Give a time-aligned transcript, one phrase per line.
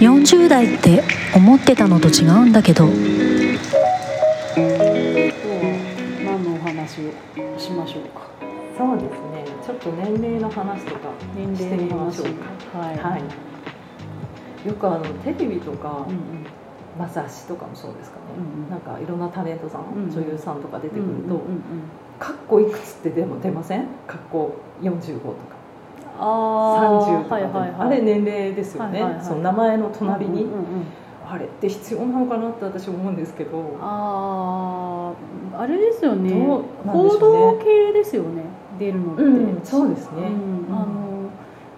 [0.00, 1.02] 40代って
[1.34, 2.94] 思ってたのと違うんだけど何
[6.44, 8.26] のお話をしましょうか？
[8.76, 9.44] そうですね。
[9.64, 12.26] ちょっと年齢の話とか年してみましょう
[12.72, 12.78] か。
[12.78, 13.22] はい、はい。
[14.68, 16.46] よくあのテレビとか、うんうん
[16.98, 18.22] まあ雑誌とかもそうですかね。
[18.36, 21.40] うんうんなんかいろんなタレントさん、うん女優さんとか出てくると、うんうんうん
[22.18, 23.86] かっこいくつってでも出ません？
[24.06, 25.55] かっこ45とかあ
[26.18, 27.74] 30とかはいはいはい。
[27.78, 29.02] あれ年齢ですよね。
[29.02, 29.24] はいはいはい。
[29.24, 30.64] その名前の隣に、うんうんうん
[31.28, 33.76] あれって必要なのかなって私思うんですけど。
[33.80, 35.12] あ
[35.56, 36.30] ああれですよね。
[36.30, 38.42] どうなんで報道系ですよね。
[38.78, 40.22] 出るのって、うん、そうですね。
[40.22, 41.06] うんあの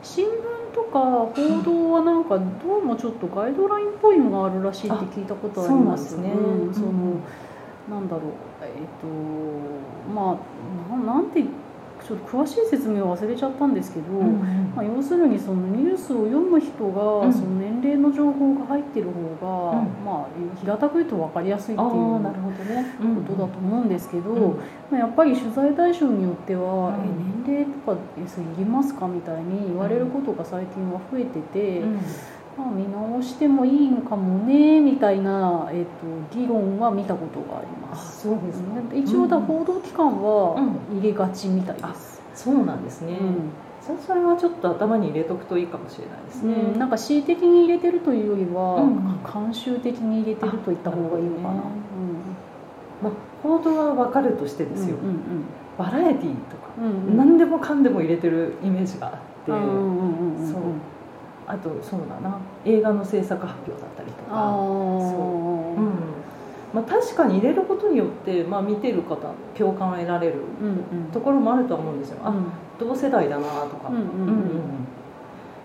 [0.03, 0.31] 新聞
[0.75, 6.11] とか報道はなんかどうもちょっとガイドラインっぽいのがあるらしいって聞いたことあります。
[6.11, 6.41] そうなんですね。
[6.41, 7.23] うんその、うん。
[7.91, 8.33] なんだろう。
[8.63, 9.07] えっ、と
[10.13, 10.39] ま
[10.93, 11.43] あななんて
[12.09, 14.73] ちょっと詳しい説明を忘れちゃったんですけど、うんうん。
[14.75, 17.33] まあ、要するにそのニュースを読む人が、うん。
[17.33, 20.05] その年齢の情報が入ってる方が、うん。
[20.07, 20.27] まあ
[20.59, 22.87] 平たく言うと分かりやすいってあいうあ、なるほどね。
[22.99, 24.57] ことだと思うんですけど、うん。
[24.91, 27.45] まあ、やっぱり取材対象によっては、うん。
[27.45, 27.97] え年齢とかい
[28.59, 32.01] りますかみたいに言われることが最近は増えてて、うん
[32.59, 35.85] まあ、見直してもいいのかもねみたいな、えっ
[36.33, 38.23] と議論は見たことがありあ、ます。
[38.23, 38.69] そうですか。
[38.93, 42.21] うん一応だ報道機関はうん入れがちみたいです。
[42.35, 43.19] そうなんですね。
[43.21, 43.51] うん
[44.07, 46.53] それはちょっと頭に入れとくといいかもしれないですね。
[46.53, 51.49] うん、なんか恣意的に入れてるというよりは、うん慣習的に入れてるといった方がいいのかな。
[51.51, 51.65] あなる
[53.03, 54.97] まあ報道はわかるとしてうんですよ。
[54.97, 55.45] うん
[55.79, 59.15] バラエティーとか、うんうんうん何でもかんでも入れてるイメージがあっ
[59.47, 60.63] て、うんうんうんうんそう
[61.49, 62.37] あとそうだな。
[62.65, 65.11] 映画の制作発表だったりとあか、ー。
[65.11, 65.81] そう。
[65.81, 65.91] うん。
[66.75, 69.17] まあ、確かに入れることによって、まあ、見てる方
[69.57, 70.71] 共感を得られるうんう
[71.09, 71.11] ん。
[71.13, 72.19] ところもあるとは思うんですよ。
[72.23, 72.45] あうん。
[72.79, 74.41] 同世代だなとか、うんうんうん。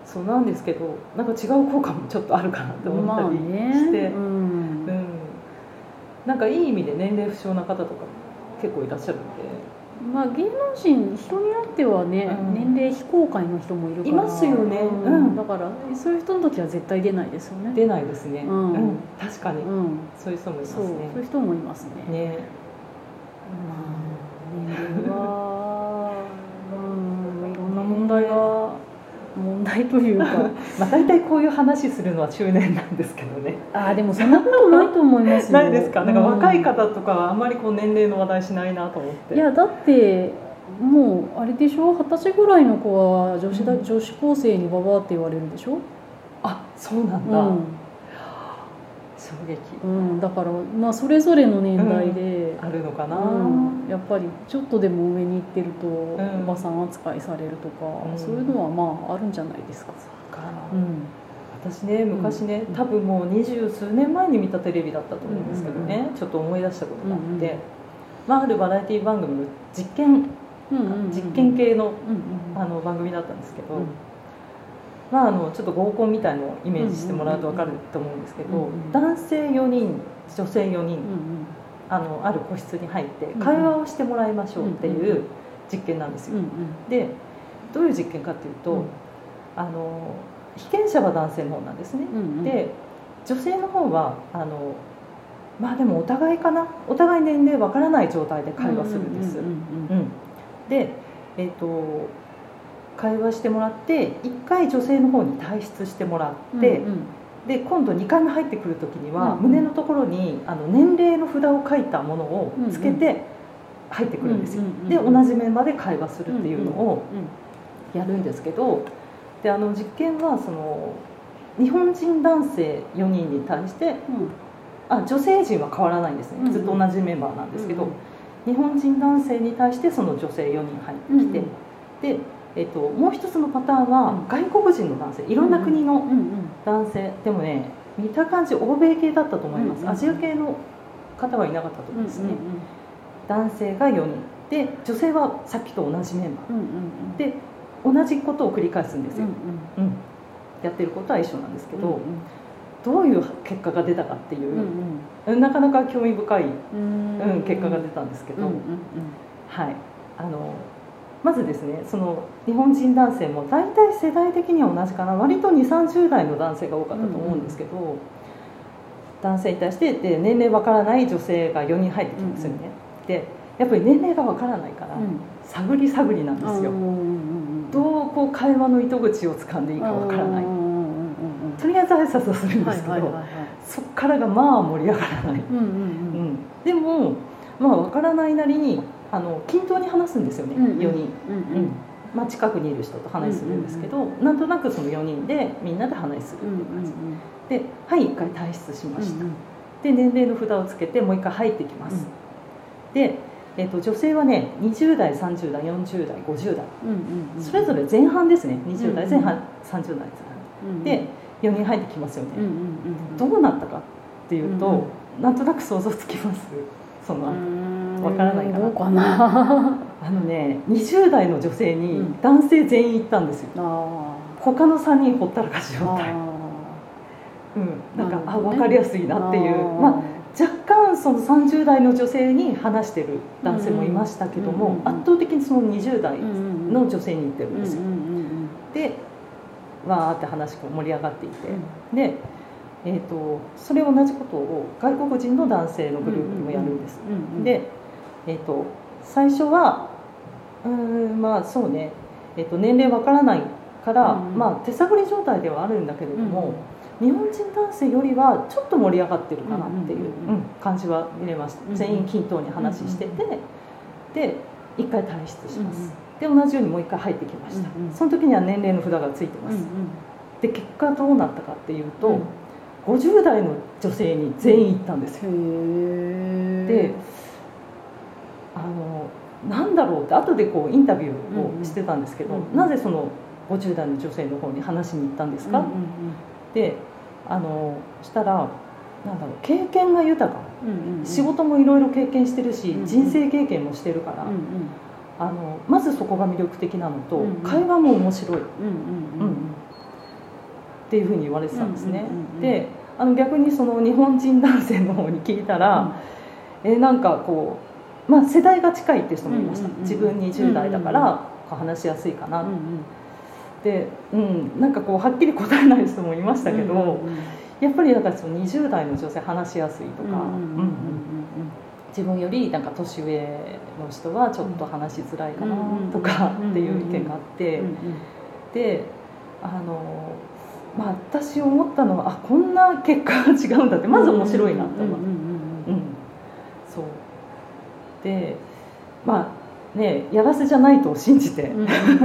[0.06, 4.22] そうなんですけどなんか違う効果もちょっとあるかなって思まあったりねして、うん。
[4.22, 5.04] うん。
[6.26, 7.96] なんかいい意味で年齢不詳な方とかも
[8.62, 9.20] 結構いらっしゃるん
[10.12, 12.54] まあ芸能人人によってはね、うん。
[12.54, 14.14] 年齢非公開の人もいるから。
[14.14, 14.78] いますよね。
[14.78, 15.14] うん。
[15.14, 15.36] うん。
[15.36, 17.72] だからそういう人の時は絶対出ないですよね。
[17.74, 18.96] で出ないですね、うん。
[19.18, 19.98] 確かに、うん。
[20.16, 20.84] そういう人もいますそう。
[20.84, 22.12] そういうね人もいますね。
[22.12, 22.38] ね。
[23.66, 23.84] まあ
[24.52, 26.26] 年齢は
[26.72, 28.34] うんいろんな問題が
[29.74, 30.24] 問題というか
[30.78, 33.54] まあ大体こういう話するのは中年なんですけどね。
[33.72, 35.58] ああでもそんなことないと思いますよ。
[35.58, 36.04] ないですか？
[36.04, 39.34] なんか若いうん方とかはあんまりこう年齢の話題しないなと思って。
[39.34, 40.32] いやだって
[40.80, 41.92] もうあれでしょ？
[41.92, 43.82] 二十歳ぐらいの子は女子だ、うん。
[43.84, 45.78] 女子高生にババアって言われるでしょ、
[46.42, 47.58] あそうなんだ、うん
[49.24, 49.58] 衝撃。
[49.82, 53.20] うん、だからまあそれぞれの年代で、あるのかな、う
[53.50, 56.42] んやっぱりちょっとでも上に行ってると、ん。
[56.42, 58.18] おばさん扱いされるとか、うん。
[58.18, 59.92] そういうのはまああるんじゃないですか。
[60.30, 60.42] か。
[60.72, 61.04] うん。
[61.60, 62.74] 私ね昔ね、うん。
[62.74, 67.58] 多分もう二十数年前に見たテレビだったと思うんですけどね、ちょっと思い出したことがあって、
[68.26, 69.44] まあ、あるバラエティ番組の
[69.76, 70.26] 実験、
[71.10, 71.92] 実験系の
[72.54, 73.86] あの番組だったんですけど、うん
[75.10, 80.00] まあ、あのちょっと合コンみたいのをイメージしてもらうと分かると思うんですけど、男性4人
[80.36, 80.98] 女性4人、
[81.88, 85.24] あのある個室に入ってうん会話をしてもらいましょうってうんいう
[85.70, 86.40] 実験なんですよ。
[86.88, 87.08] で
[87.72, 88.84] どういう実験かっていうと、うん。
[89.56, 90.14] あの
[90.56, 92.06] 被験者は男性の方なんですね。
[92.42, 92.70] で
[93.26, 94.74] 女性の方はあの
[95.60, 96.66] まあでもお互いかな。
[96.88, 99.38] お互い年齢わからない状態で会話するんです。
[100.68, 100.88] で、
[101.36, 102.08] えー、と
[102.96, 106.98] 会話してもらって1回女性の方に退出してもらって、うんうん。
[107.48, 113.22] で今度2回目入ってくる時には、うん胸のところにあの年齢の札を書いたものをつけて
[113.90, 114.62] 入ってくるんですよ。
[114.62, 117.02] うんうんうんで同じ面まで会話するっていうのを
[117.94, 118.84] やるんですけど
[119.42, 120.92] であの実験はその
[121.58, 123.96] 日本人男性4人に対してうん。
[124.86, 127.90] あ女性陣は変わらないんですね、ずっと同じメンバーなんですけど、うん
[128.44, 131.42] 日本人男性に対してその女性4人入ってきて、
[132.02, 132.18] で、
[132.56, 134.28] えっともう一つのパターンはうん。
[134.28, 136.06] 外国人の男性いろんな国の
[136.64, 137.12] 男性。
[137.24, 137.64] でもね
[137.98, 140.56] 見た感じ欧米系だったと思います、アジア系の
[141.16, 142.36] 方はいなかったと思うんですね、うん
[143.26, 144.16] 男性が4人。
[144.50, 147.16] で女性はさっきと同じメンバー。
[147.16, 147.34] で
[147.84, 149.26] 同じことを繰り返すんですよ、
[149.76, 149.92] うんうん。
[150.62, 152.00] やってることは一緒なんですけど、うん
[152.84, 154.60] どういう結果が出たかっていう
[155.26, 157.18] う、んなかなか興味深い、うん。
[157.18, 158.50] うん、結果が出たんですけど、は
[159.64, 159.76] い。
[160.18, 160.52] あの
[161.24, 165.14] まずですねその日本人男性も大体世代的には同じかな。
[165.14, 167.96] 割と2 3 0代の男性が多かったと思うんですけど、
[169.22, 172.58] 男性に対してで年齢わからない女性が4人入ってきますよね、
[173.06, 173.26] で
[173.58, 175.18] やっぱり年齢がわからないから、うん。
[175.44, 176.96] 探り探りなんですよ、うんうんうん
[177.66, 177.70] うん。
[177.70, 180.74] どうこう会話の糸口を掴んでいいかわからない、うんうんうん
[181.52, 181.56] うん。
[181.58, 183.24] とりあえず挨拶をするんですけど、はいはいはいはい。
[183.66, 185.66] そっからがまあ盛り上がらない、うんうんう
[186.24, 186.38] ん。
[186.64, 187.12] でも
[187.58, 188.82] まあ分からないなりに
[189.14, 190.78] あの均等に話すんですよね、うんうん。
[190.78, 190.98] 4人、うんうん。
[190.98, 191.02] う
[191.66, 191.68] ん。
[192.14, 196.88] まあ、近くにいる人と話するんですけど、なんとなくその4人でみんなで話するうんうんっ
[197.48, 199.32] ていう感じ、で「はい一回退出しました」うん
[199.82, 202.06] で年齢の札をつけてもう一回入ってきます、
[202.94, 203.16] で、
[203.56, 206.64] えっと女性はね20代30代40代50代。
[206.84, 207.42] うんうんうん。
[207.42, 208.58] それぞれ前半ですね。
[208.66, 210.06] 20代前半、うん30代前半
[210.68, 211.06] うんで
[211.42, 212.52] 4人入ってきますよね、うんうんう
[213.14, 213.80] んどうなったかっ
[214.28, 214.82] ていうと、うん
[215.22, 216.48] なんとなく想像つきます。
[217.06, 218.70] その、うんわからないかな。
[218.70, 222.20] かなあのね20代の女性にうん。
[222.20, 223.48] 男性全員行ったんですよ。
[223.56, 226.10] あ他の3人ほったらかしー状態。
[226.10, 226.34] あ
[227.56, 228.42] うん、なんか、ね。
[228.42, 229.54] 分かりやすいなっていう。
[229.54, 229.80] ー。
[229.80, 230.02] まあ
[230.38, 238.98] 若干その30代の女性に話してる男性もいましたけども、うんうんうん圧倒的にその20代うんうんうんの女性に行ってるうんんですよ、うんうんで
[239.86, 241.96] わーって話が盛り上がっていて、うん。
[241.96, 242.14] で、
[242.84, 247.44] えー、とそれ同じことを外国人の男性のグループでもやるんです、うんうん。
[247.44, 247.68] で、
[248.26, 248.64] えー、と
[249.02, 249.88] 最初は
[250.64, 251.92] うーんまあそうね、
[252.36, 253.42] えー、と年齢わからない
[253.84, 254.28] から、うん。
[254.28, 256.54] うんまあ、手探り状態ではあるんだけれども、
[257.00, 260.34] 日本人男性よりはちょっと盛り上がってるかなっていううんうんうんうん。
[260.36, 261.76] うん感じは見れました、うんうん。
[261.76, 263.38] 全員均等に話してて、うん
[264.14, 264.36] で
[264.78, 265.92] 一回退出します、
[266.22, 266.36] うんうん。
[266.36, 267.92] で同じようにもう一回入ってきました、うんうん。
[267.92, 269.66] その時には年齢の札がついてます、うんうん。
[270.40, 272.22] で結果どうなったかっていうと、うん。
[272.86, 276.92] 50代の女性に全員行ったんですよ、で
[278.54, 279.10] あの
[279.48, 283.08] なんだろうって後でこうインタビューをしてたんですけど、うんうんなぜその
[283.50, 285.72] 50代の女性の方に話しに行ったんですか、うんうん
[286.54, 286.76] で
[287.28, 288.48] あのしたら
[289.04, 291.06] なんだろう経験が豊か、うんうんうん。
[291.06, 292.86] 仕事もいろいろ経験してるし、うんうん。
[292.86, 294.38] 人生経験もしてるから、うんうん。
[295.18, 297.42] あのまずそこが魅力的なのと、うんうん。
[297.42, 298.38] 会話も面白い。
[298.38, 299.36] っうんうんうん。
[300.90, 306.00] ていうふうに言われてたんですね、うんうんうんうんであの逆にその日本人男性の方に聞いたら、
[306.62, 307.63] えなんかこう、
[308.08, 312.42] まあ、世代が近いっていう人もいました、自分20代だからこう話しやすいかな。
[312.42, 312.58] っうんうん。
[313.62, 317.16] て、うんなんかこうはっきり答えない人もいましたけど、うんうんうん。
[317.60, 320.22] やっぱりなんかその20代の女性話しやすいとか、
[321.88, 323.20] 自分よりなんか年上
[323.80, 325.56] の人はちょっと話しづらいかな
[325.92, 327.62] とかうんっていう意見があって、
[328.52, 328.84] で
[329.42, 330.12] あの
[330.76, 335.04] まあ私思ったのはあこんな結果が違うんだってまず面白いなって思って。
[335.04, 335.18] うんうん
[335.66, 335.82] うんうん、
[336.68, 336.84] そう
[338.04, 338.36] で
[339.04, 339.34] ま
[339.74, 341.50] あねやらせじゃないと信じて、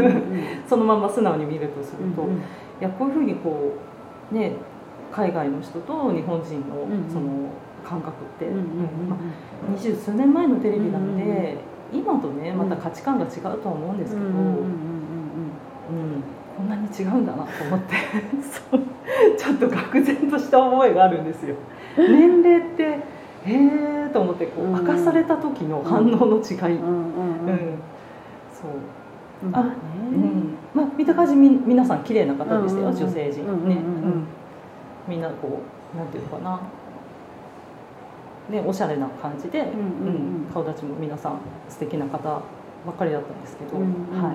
[0.67, 2.41] そのまま素直に見るとすると、いうんうん。
[2.79, 3.73] やこういうふうにこ
[4.31, 4.53] うね
[5.11, 7.27] 海外の人と日本人のその
[7.85, 8.65] 感覚って、うんうんうん
[9.09, 9.19] まあ
[9.71, 11.57] 二十数年前のテレビなので、うんうんうん。
[11.91, 14.63] 今とねまた価値観が違うとは思うんですけど、うんうんうんうんうん。
[16.57, 17.95] こんなに違うんだなと思って
[18.43, 18.81] そう
[19.37, 21.55] ちょっと愕然とした思いがあるんですよ。
[21.97, 22.99] 年齢って
[23.45, 24.73] へえと思ってこううん。
[24.73, 27.79] 明かされた時の反応の違い、うん。
[28.53, 29.71] そう、まあね。
[30.11, 30.55] うん。
[30.73, 34.27] まあ見た感じみ皆さん綺麗な方でしたよ、女性陣、ね、うん。
[35.07, 35.61] みんなこ
[35.93, 36.59] うなんていうのかな。
[38.49, 41.39] ねおしゃれな感じで、うん顔立ちも皆さん
[41.69, 42.41] 素敵な方
[42.85, 44.33] ばっかりだったんですけど、は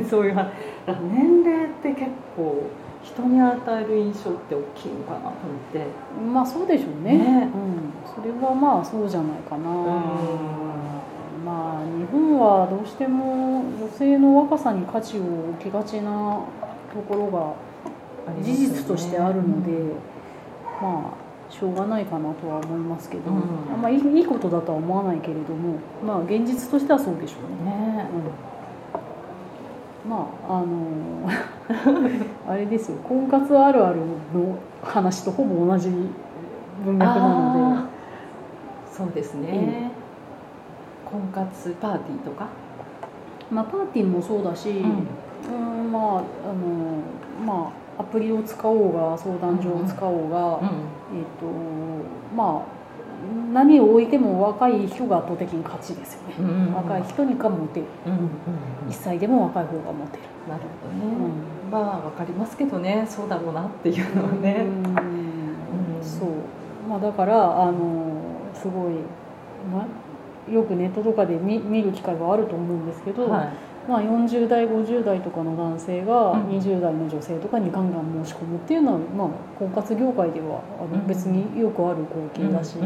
[0.00, 0.34] い、 そういう
[1.10, 2.62] 年齢って結構
[3.02, 5.34] 人に与える印象って大きいのかなと思っ
[5.72, 5.86] て。
[6.32, 7.18] まあそうでしょうね。
[7.18, 7.50] ね。
[7.54, 9.84] うん、それはまあそうじゃないかな、ん。
[11.44, 16.40] まあ日本はどうしても女性の若さに価値を置きがちな
[16.92, 17.54] ところが
[18.42, 19.72] 事実としてあるので、
[20.82, 23.72] まあしょうがないかなとは思いますけど、うん。
[23.72, 27.72] あんまあいいいいことだとは思わないけれどもまあ現実としてはそうでしょうね。
[27.72, 28.06] ね。
[30.04, 31.30] うん、まああの
[32.48, 32.98] あれですよ。
[33.04, 35.90] 婚活あるあるの話とほぼ同じ
[36.84, 37.88] 文脈なので。
[38.90, 39.92] そうですね、
[41.04, 42.48] 婚活パーティーとか、
[43.48, 45.06] まあ、パーティーもそうだし、うん。
[45.54, 46.22] うんまああの
[47.46, 51.46] まあアプリを使おうが相談所を使おうが、えっ、と
[52.36, 52.78] まあ
[53.52, 56.74] 何を置いても若い人が圧倒的に勝ちですよね、うん。
[56.74, 57.86] 若い人にかモテる。
[58.06, 58.18] うんうん
[58.88, 61.28] 1歳でも若い方がモテる、なるほどね、
[61.70, 63.06] まあわかりますけどね。
[63.08, 64.66] そうだろうなっていうのはね、
[66.02, 66.28] そう。
[66.88, 68.22] まあだからあの
[68.54, 68.94] すごい、
[69.72, 73.48] まあ、よくネットとかで見見る機会があると思うんですけど、はい。
[73.88, 76.48] まあ、40代50代とかの男性がうん。
[76.48, 81.06] 20代の女性とかにガンガン申し込むっていうのは、まあ、婚活業界ではあのうん。
[81.06, 82.76] 別によくある光景だし、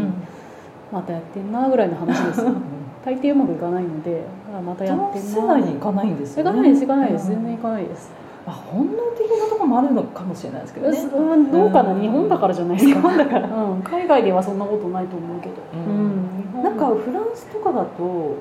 [0.92, 2.44] またやってんなぐらいの話です。
[2.44, 2.52] よ
[3.04, 4.22] 大抵うまくいかないので
[4.56, 6.50] あまたや同ってんな世代に行かないんですよね。
[6.50, 7.22] 行かないです行かないです。
[7.22, 7.34] うん。
[7.34, 8.12] 全然行かないです
[8.46, 10.98] まあ、本能的なところもあるのかもしれないですけどね。
[10.98, 13.00] うんどうかな、うん日本だからじゃないですか。
[13.00, 13.48] 日本だから。
[13.54, 16.62] うん、海外ではそんなことないと思うけど、うん。
[16.62, 18.34] なんかフランスとかだと、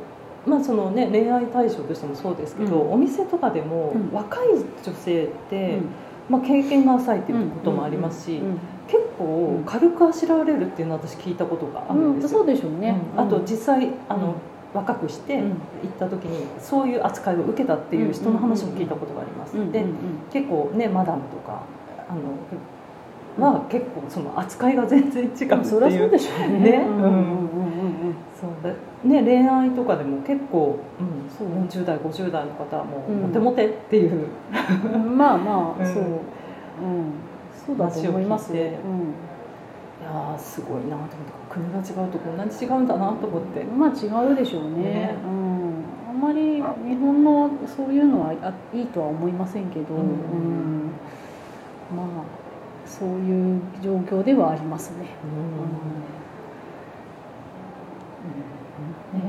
[0.46, 2.94] まあそのね、恋愛対象としてもそうですけど、うん。
[2.94, 4.16] お店とかでも、うん。
[4.16, 4.48] 若い
[4.84, 5.86] 女性って、うん。
[6.30, 8.58] まあ、経験が浅いっていうこともありますし、うん。
[8.88, 13.24] 結構軽くあしらわれるっていうのは私聞いたことがあるうんんですよ、そうでしょうね、うん。
[13.24, 14.34] あと実際あの、うん
[14.74, 15.50] 若くしてうん。
[15.50, 15.56] 行
[15.88, 19.86] った時にそういう扱いを受けたっていう人の話も聞いたことがあります、で
[20.32, 21.64] 結構ねマダムとか
[22.08, 22.20] あの
[23.40, 25.66] は結構その扱いが全然違うっていう。
[25.66, 26.60] そりゃそうでしょうね。
[26.60, 26.86] ね。
[29.04, 31.48] うね恋愛とかでも結構、うん、そう。
[31.48, 33.22] 40代50代の方はもう、うん。
[33.22, 34.28] モテモテっていう。
[34.94, 35.94] まあまあ、 うん。
[35.94, 36.20] そう、うん、
[37.66, 38.76] そうだと思いますよ、話を聞いて
[40.02, 44.84] いやーすごいなと思って国が違うとこんなに違うんだなと思って、うん、まあ違うでしょうね。
[44.84, 45.16] ね。
[45.22, 46.62] うん、あんまり日
[46.96, 50.92] 本のそういうのはあいいとは思いませんけど、うんうん
[51.94, 52.06] まあ
[52.86, 55.10] そういう状況ではありますね、ね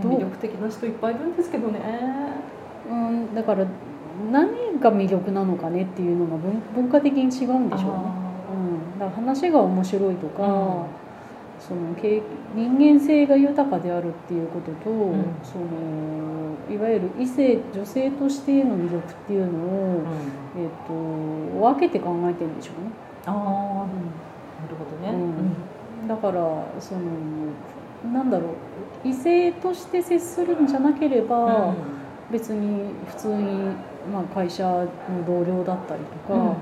[0.02, 1.80] どう魅力的な人いっぱいいるんですけどね。
[2.90, 3.64] うん、だから
[4.32, 7.98] 何が魅力なのかねっていうのが文文化的に違うんでしょうね、
[8.94, 10.48] うん、だから話が面白いとか、う
[10.82, 11.02] ん
[11.68, 12.20] そのけ
[12.54, 15.24] 人間性が豊かであるっていうことと、ん。
[15.42, 20.02] そのいわゆる異性女性としての魅力っていうのを、
[20.56, 22.90] えー、と分けて考えてるんでしょうね。
[23.26, 25.12] ああなるほどね、
[26.02, 26.08] うん。
[26.08, 26.32] だから
[26.80, 27.00] その
[28.12, 28.50] なんだろ
[29.04, 31.74] う異性として接するんじゃなければ、
[32.30, 33.74] 別に普通に、
[34.12, 34.88] まあ、会社の
[35.26, 36.56] 同僚だったりとか、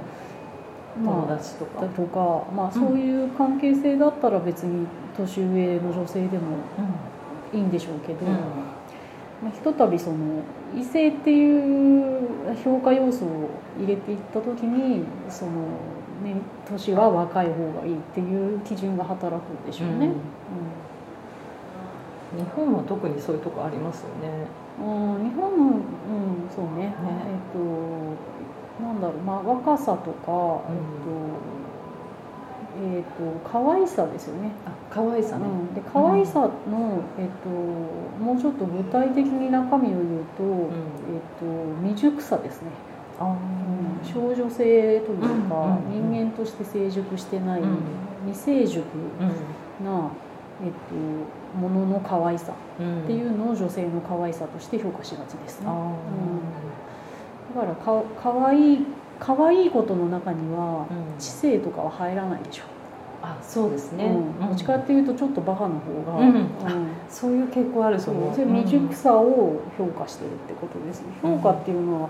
[1.03, 1.81] 友まあ達とか。
[1.83, 6.59] だとか、まあ、そういう関係性だったら別に年上の女性でも
[7.53, 10.43] いいんでしょうけど、まあ、ひとたびその
[10.77, 15.53] 異性っていう評価要素を入れていった時にその、
[16.23, 16.37] ね、
[16.69, 20.13] 年は若い方がいいっていう基準が働くんでしょうね。
[22.37, 24.29] 日本は特にそういうとこありますよね。
[24.29, 25.83] うんうん日本の、うん、
[26.49, 26.87] そうね。
[26.87, 27.10] えっ、となんだ
[29.11, 31.61] ろう、まあ、若さとか、えっと
[32.83, 34.53] えっと可愛さですよね。
[34.65, 40.61] あ可愛さね、うん、で可愛さの、えっと、もうちょっと具体的に中身を言うと、うん。
[40.63, 40.71] えっ
[41.39, 41.45] と、
[41.83, 42.71] 未熟さですね、
[43.19, 47.79] あうん、少女性というか、人間として成熟してない、うん。
[48.27, 48.81] 未成熟
[49.21, 50.11] うんな、
[50.63, 53.03] えっと、ものの可愛さうん。
[53.05, 55.93] っていうのを女性の可愛さとして評価しがちですね、あ
[57.55, 58.87] だからかかわいい
[59.21, 60.87] 可愛いことの中には
[61.19, 62.63] 知性とかは入らないでしょ、
[63.23, 64.49] あそうですね、うん。
[64.49, 66.35] どっちかっていうとちょっとバカな方が、うん。
[66.35, 66.47] うん。
[67.09, 68.15] そういう傾向あるとそう。
[68.15, 72.09] 思うそれ未熟さを評価してるってことですね、評価っていうのは、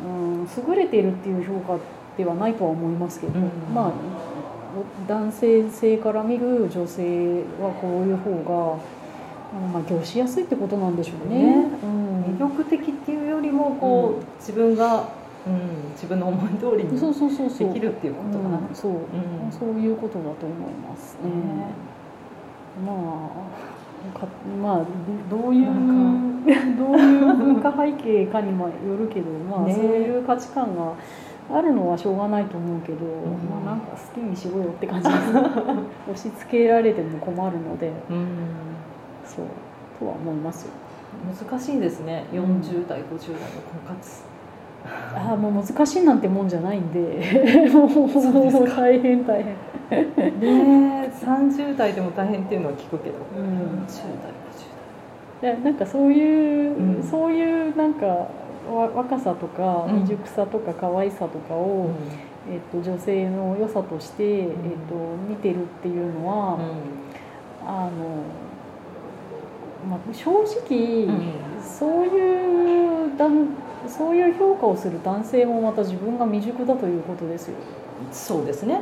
[0.00, 1.78] うん、優れているっていう評価
[2.16, 3.74] ではないとは思いますけど、うん。
[3.74, 3.92] まあ
[5.06, 8.78] 男性性から見る女性はこういう方が、
[9.58, 11.62] うんまあ、業しやすいってことなんでしょうね。
[11.62, 11.68] ね。
[11.82, 12.22] うん。
[12.36, 14.26] 魅力的っていうよりもこう、うん。
[14.38, 15.08] 自分が、
[15.48, 17.68] うん、自分の思い通りにそうそうそうそう。
[17.68, 19.50] できるっていうことかな、うんそう、ん。
[19.50, 21.30] そういうことだと思いますね。
[21.30, 21.72] ね
[22.84, 22.92] ま
[24.14, 24.26] あか
[24.62, 24.86] まあ
[25.30, 26.28] どういうな
[26.76, 29.74] どういう文化背景かにもよるけど、まあ、ね。
[29.74, 30.94] そういう価値観が
[31.50, 33.08] あるのはしょうがないと思うけど、ん。
[33.64, 35.18] まあなんか好きにしろよって感じです。
[36.10, 37.92] 押し付けられても困るので。
[38.10, 38.26] うん。
[39.24, 39.46] そう。
[39.98, 40.72] とは思いますよ。
[41.26, 42.26] 難しいですね。
[42.32, 44.27] うん40代50代の婚活
[44.84, 47.00] ああもう難しいなんてもんじゃないんで。
[47.72, 49.54] もう大変大変。
[50.40, 53.84] ね30代でも大変っていうのは聞くけど、うん。
[53.84, 54.02] 40
[55.42, 57.02] 代50でなんかそういう、うん。
[57.02, 58.28] そういうなんかわ
[58.94, 60.00] 若さとかうん。
[60.00, 61.90] 未熟さとか可愛さとかを、
[62.48, 64.54] 代えっと女性の良さとして、えっと
[65.28, 66.58] 見てるっていうのは、う
[67.66, 67.90] あの、
[69.88, 71.32] まあ、正直、ん。
[71.62, 73.48] そういうだん
[73.86, 77.54] そういう評価をする男性もまた自分が未熟だということですよ、
[78.10, 78.80] そうですね。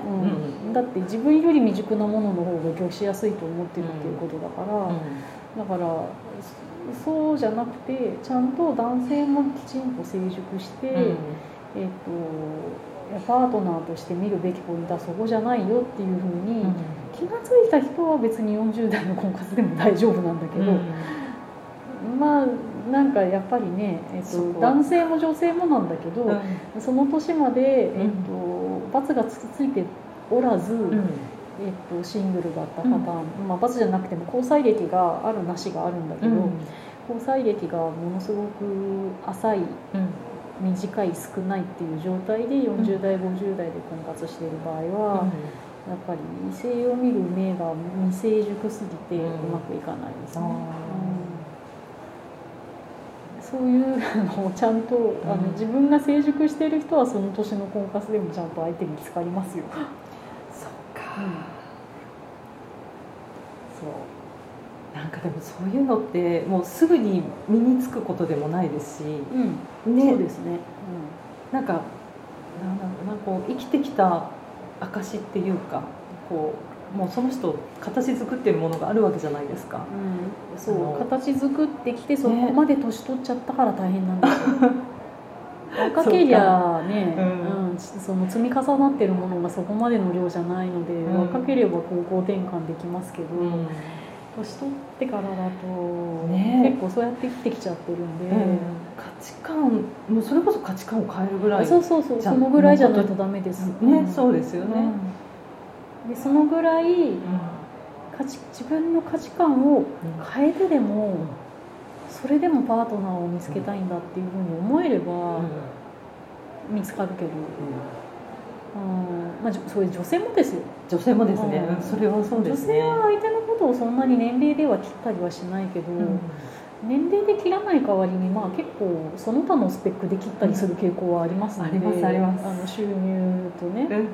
[0.65, 0.73] うん。
[0.73, 5.87] だって自分より未熟なものの方が業しやすいと思ってるっていうことだから、だから
[7.05, 12.11] そそうじゃなくてちゃんと男性もきちんと成熟して、えっと
[13.27, 16.65] パートナーとして見るべきポイントはそこじゃないよっていうふうに、
[17.13, 20.73] 気が付いた人は別に40代の婚活でも大丈夫なんだけど、
[22.19, 22.47] まあ
[22.91, 26.41] なんかやっぱりね、えっと、男性も女性もなんだけど、
[26.81, 29.85] その年まで、えっと、罰がつついて
[30.31, 30.75] おらず、
[31.61, 36.35] えっと、シングルだったパターン、まあ、罰じゃなくても交際歴があるなしがあるんだけど、
[37.09, 39.59] 交際歴がものすごく浅い
[40.61, 45.33] 短い少ないっていう状態で40代50代で婚活している場合は、
[45.89, 47.73] やっぱり異性を見る目が
[48.11, 50.47] 未成熟すぎてうまくいかないですね。
[53.55, 55.53] うんうんそういうのをちゃんとあのうん。
[55.53, 59.65] 自分が成熟している人はその年の婚活でもちゃんと相手見つかりますよ。
[60.53, 61.33] そうか、うん
[63.79, 64.97] そう。
[64.97, 69.05] なんかでもそういうのってもうすぐに身につくことでもないですし。
[69.87, 70.11] うん、ね。
[70.11, 70.59] そうですね。
[71.53, 71.83] なんか
[72.65, 74.31] なんだろうなこう生きてきた
[74.81, 75.83] 証っていうか
[76.29, 79.85] こうもうその人形作ってるものがあるわけじゃないですか。
[80.53, 80.99] うん、そう。
[80.99, 84.71] 形作ってきてそこまで年取っちゃったから大変なんですよ。
[85.95, 87.71] 若けりゃね、うん。
[87.71, 87.79] うん。
[87.79, 91.21] その積み重なってるものがそこまでの量じゃないので、うん。
[91.23, 93.67] 若ければ方向転換できますけど、うん。
[94.37, 96.63] 年取ってからだと、ね。
[96.65, 98.35] 結構そうやって生きてきちゃってるんで、
[98.97, 99.71] 価値観
[100.09, 102.23] もうそれこそ価値観を変えるぐらいそうそうそう。
[102.23, 103.67] そのぐらいじゃないとダメです。
[103.81, 104.89] ね、んそうですよね。
[106.07, 107.13] うんでそのぐらい
[108.17, 109.85] 価値自分の価値観を
[110.35, 111.17] 変えてでも
[112.09, 115.41] それでもパートナーを見つけたいんだっていうふうに思えれば
[116.71, 118.79] 見つかるけど、う
[119.43, 119.45] ん。
[119.45, 120.63] まあ、そういう女性もですよ。
[120.89, 122.75] 女性もですね、それはそうで女すね。
[122.75, 126.21] 性は相手のことをそんなに年齢では切ったりはしないけど、うん。
[126.89, 132.47] 年齢で切らない代わりにまあ結構その他のスペックで切ったりする傾向はありますので、ありますあります。
[132.47, 134.09] あの収入とね、うん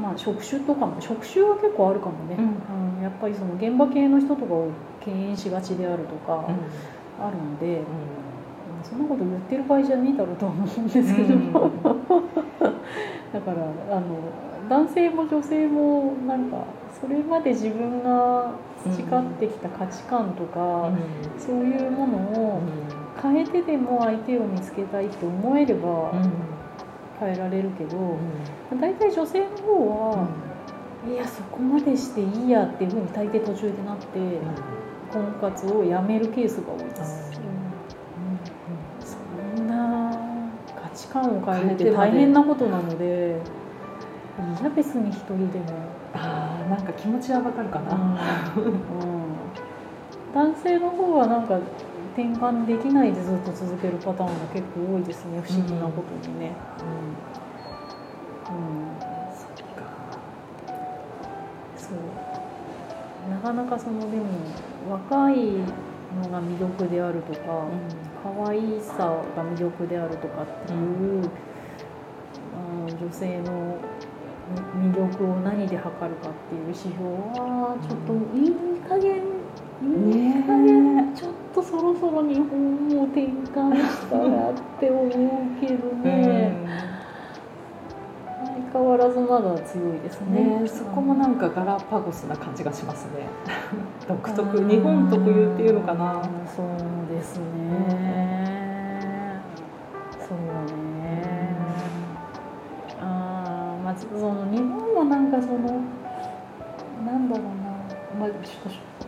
[0.00, 3.02] まあ、職種とかも職種は結構あるかもね、うん。
[3.02, 4.68] やっぱりその現場系の人とかを
[5.04, 6.46] 敬遠しがちであるとか
[7.18, 7.82] あるので、
[8.82, 11.34] そんなこと言ってる場合じゃねえだろうとは思うんですけど、
[13.32, 14.06] だからあの
[14.68, 16.64] 男性も女性もなんか
[17.00, 20.90] それまで自分が培ってきた価値観とか、
[21.38, 22.62] そういうものを
[23.22, 26.12] 変えてでも相手を見つけたいと思えれば
[27.20, 28.16] 変えられるけど、
[28.80, 30.28] 大体女性の方は、
[31.08, 34.06] いやそこまでしていいやっていうふうに大抵途中でなって
[35.12, 37.40] 婚活をやめるケースが多いです、
[39.56, 40.18] そんな
[40.74, 43.40] 価値観を変えるって大変なことなので
[44.60, 45.66] いや別に一人でも、
[46.14, 47.94] ああなんか気持ちはわかるかな。
[48.56, 48.74] うん。
[50.32, 51.58] 男性の方はなんか
[52.14, 58.56] 転換できないでずっと続けるパターンが結構多いですね不思議なことにね、うん。
[58.56, 58.92] うん。
[59.34, 59.82] そっか。
[61.76, 63.30] そう。
[63.30, 64.26] なかなかそのでも
[64.90, 65.36] 若い
[66.16, 67.68] のが魅力であるとか、
[68.22, 71.30] 可愛さが魅力であるとかっていう、
[72.56, 73.76] あの女性の
[74.82, 78.54] 魅力を何で測るかっていう指標はちょっといい
[78.88, 79.22] 加減
[79.80, 85.10] いい加減ちょっとそろそろ日本も転換したらって思う
[85.60, 86.56] けどね、
[88.72, 90.60] 相変わらずまだ強いですね。
[90.60, 93.26] ねそこもなんかガラパゴスな感じがしますね。
[94.06, 96.14] 独特日本特有っていうのかな。
[96.14, 96.66] うんそう
[97.12, 99.42] ですね、
[100.20, 100.36] そう
[101.02, 101.50] ね。
[103.00, 105.58] あーまずその日本はなんかその
[107.04, 107.46] なんだろう
[108.20, 108.28] な、まあ、